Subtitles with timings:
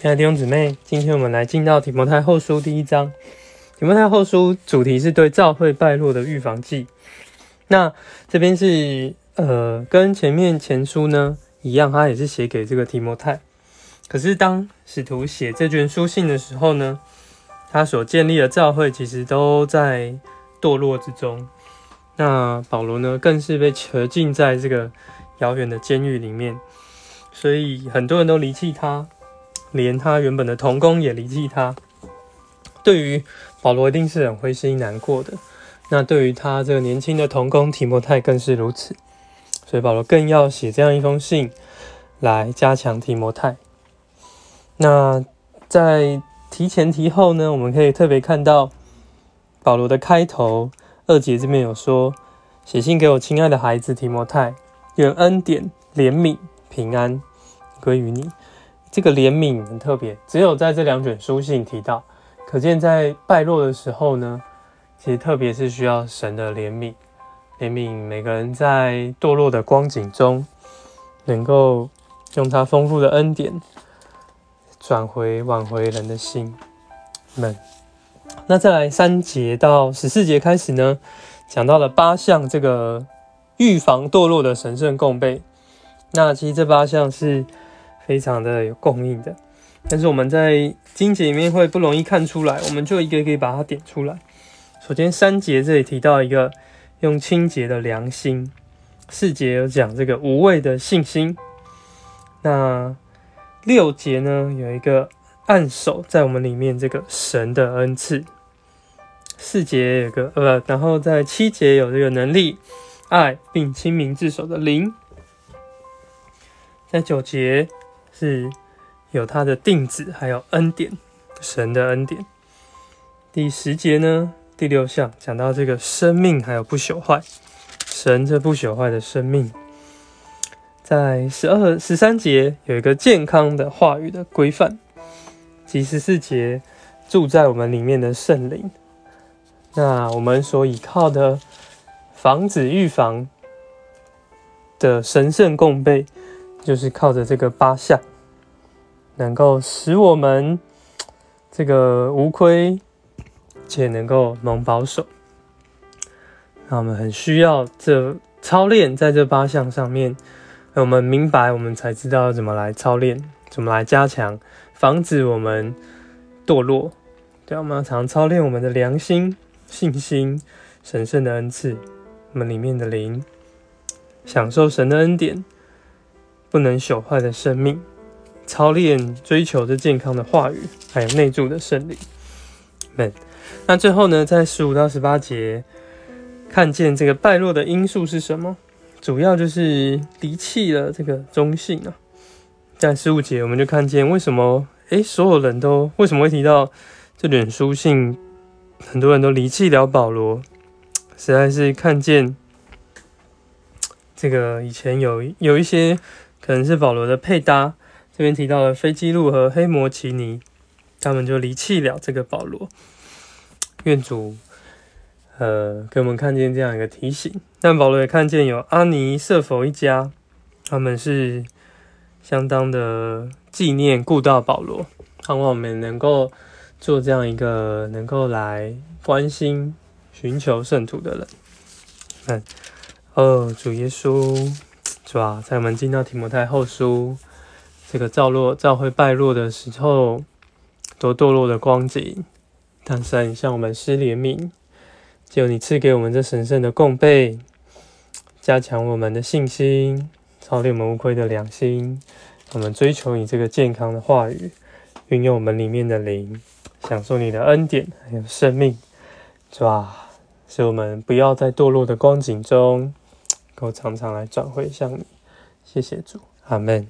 [0.00, 3.12] 亲爱的弟兄姊妹，今天我们来进到提摩太后书第一章。
[3.80, 6.86] 提摩太后书主题是对教会败落的预防剂。
[7.66, 7.92] 那
[8.28, 13.40] 这边是呃，跟前面前书呢一样，他也是写给这个提摩太。
[14.06, 17.00] 可是当使徒写这卷书信的时候呢，
[17.72, 20.14] 他所建立的教会其实都在
[20.62, 21.48] 堕落之中。
[22.14, 24.92] 那保罗呢，更是被囚禁在这个
[25.38, 26.56] 遥远的监狱里面，
[27.32, 29.04] 所以很多人都离弃他。
[29.72, 31.74] 连他原本的同工也离弃他，
[32.82, 33.24] 对于
[33.60, 35.34] 保罗一定是很灰心难过的。
[35.90, 38.94] 那对于他这个年轻的同工提摩太更是如此，
[39.66, 41.50] 所以保罗更要写这样一封信
[42.20, 43.56] 来加强提摩太。
[44.76, 45.24] 那
[45.68, 48.70] 在提前提后呢，我们可以特别看到
[49.62, 50.70] 保罗的开头
[51.06, 52.14] 二节这边有说
[52.64, 54.54] ：“写信给我亲爱的孩子提摩太，
[54.96, 56.36] 愿恩典、怜悯、
[56.70, 57.20] 平安
[57.80, 58.30] 归于你。”
[58.90, 62.02] 这个怜悯很特别，只有在这两卷书信提到，
[62.46, 64.40] 可见在败落的时候呢，
[64.98, 66.94] 其实特别是需要神的怜悯，
[67.60, 70.46] 怜悯每个人在堕落的光景中，
[71.26, 71.90] 能够
[72.34, 73.60] 用他丰富的恩典
[74.80, 76.54] 转回挽回人的心
[77.34, 77.54] 们。
[78.46, 80.98] 那再来三节到十四节开始呢，
[81.46, 83.06] 讲到了八项这个
[83.58, 85.42] 预防堕落的神圣供备。
[86.12, 87.44] 那其实这八项是。
[88.08, 89.36] 非常的有供应的，
[89.86, 94.18] 但是我们在经节里面会不容易看出来，我们就一个一个把它点出来。
[94.80, 96.50] 首先三节这里提到一个
[97.00, 98.50] 用清洁的良心，
[99.10, 101.36] 四节有讲这个无畏的信心，
[102.40, 102.96] 那
[103.64, 105.10] 六节呢有一个
[105.44, 108.24] 按手在我们里面这个神的恩赐，
[109.36, 112.56] 四节有个呃，然后在七节有这个能力
[113.10, 114.94] 爱并亲民自守的灵，
[116.90, 117.68] 在九节。
[118.18, 118.50] 是
[119.12, 120.90] 有他的定旨，还有恩典，
[121.40, 122.26] 神的恩典。
[123.32, 127.20] 第十节呢，第六项讲到这个生命还有不朽坏，
[127.86, 129.52] 神这不朽坏的生命。
[130.82, 134.80] 在十二、十三节有一个健康的话语的规范，
[135.64, 136.60] 及十四节
[137.08, 138.68] 住在我们里面的圣灵。
[139.74, 141.38] 那我们所依靠的
[142.14, 143.28] 防止预防
[144.80, 146.04] 的神圣共备。
[146.68, 147.98] 就是靠着这个八项，
[149.16, 150.58] 能够使我们
[151.50, 152.78] 这个无亏，
[153.66, 155.06] 且能够蒙保守。
[156.68, 160.14] 那我们很需要这操练，在这八项上面，
[160.74, 163.18] 我们明白，我们才知道怎么来操练，
[163.48, 164.38] 怎么来加强，
[164.74, 165.74] 防止我们
[166.46, 166.92] 堕落。
[167.46, 169.34] 对，我们要常操练我们的良心、
[169.66, 170.38] 信心、
[170.82, 171.78] 神圣的恩赐，
[172.34, 173.24] 我们里面的灵，
[174.26, 175.42] 享受神的恩典。
[176.50, 177.80] 不能朽坏的生命，
[178.46, 181.96] 操练追求着健康的话语，还有内住的圣灵。
[182.96, 183.12] 们，
[183.66, 185.62] 那最后呢，在十五到十八节，
[186.48, 188.56] 看见这个败落的因素是什么？
[189.00, 191.94] 主要就是离弃了这个中性啊。
[192.78, 196.72] 在十五节，我们就看见为什么，诶，所有人都为什么会提到
[197.18, 198.16] 这卷书信，
[198.78, 200.40] 很多人都离弃了保罗，
[201.18, 202.34] 实在是看见
[204.16, 205.98] 这个以前有有一些。
[206.48, 207.74] 可能是保罗的配搭，
[208.10, 210.40] 这边提到了飞机路和黑摩奇尼，
[210.98, 212.70] 他们就离弃了这个保罗。
[213.84, 214.34] 愿主，
[215.36, 217.38] 呃，给我们看见这样一个提醒。
[217.60, 220.10] 但保罗也看见有阿尼瑟佛一家，
[220.64, 221.44] 他们是
[222.22, 224.86] 相当的纪念顾到保罗，
[225.22, 226.32] 盼望我们能够
[226.80, 229.74] 做这样一个能够来关心、
[230.14, 231.26] 寻求圣徒的人。
[232.24, 232.42] 看，
[233.12, 234.50] 哦，主耶稣。
[235.10, 235.42] 是吧？
[235.42, 237.16] 在我们进到提摩太后书
[237.90, 240.22] 这个造落、造会败落的时候，
[240.98, 242.26] 都堕落的光景，
[242.84, 244.50] 但是向我们施怜悯，
[245.26, 247.38] 就你赐给我们这神圣的供备，
[248.42, 250.10] 加强我们的信心，
[250.42, 251.98] 操练我们无愧的良心，
[252.52, 254.50] 我们追求你这个健康的话语，
[255.06, 256.38] 运用我们里面的灵，
[256.86, 258.76] 享受你的恩典还有生命，
[259.50, 260.10] 是吧？
[260.46, 262.92] 使我们不要在堕落的光景中。
[263.58, 265.04] 够常常来转回向你，
[265.64, 266.86] 谢谢主，阿门。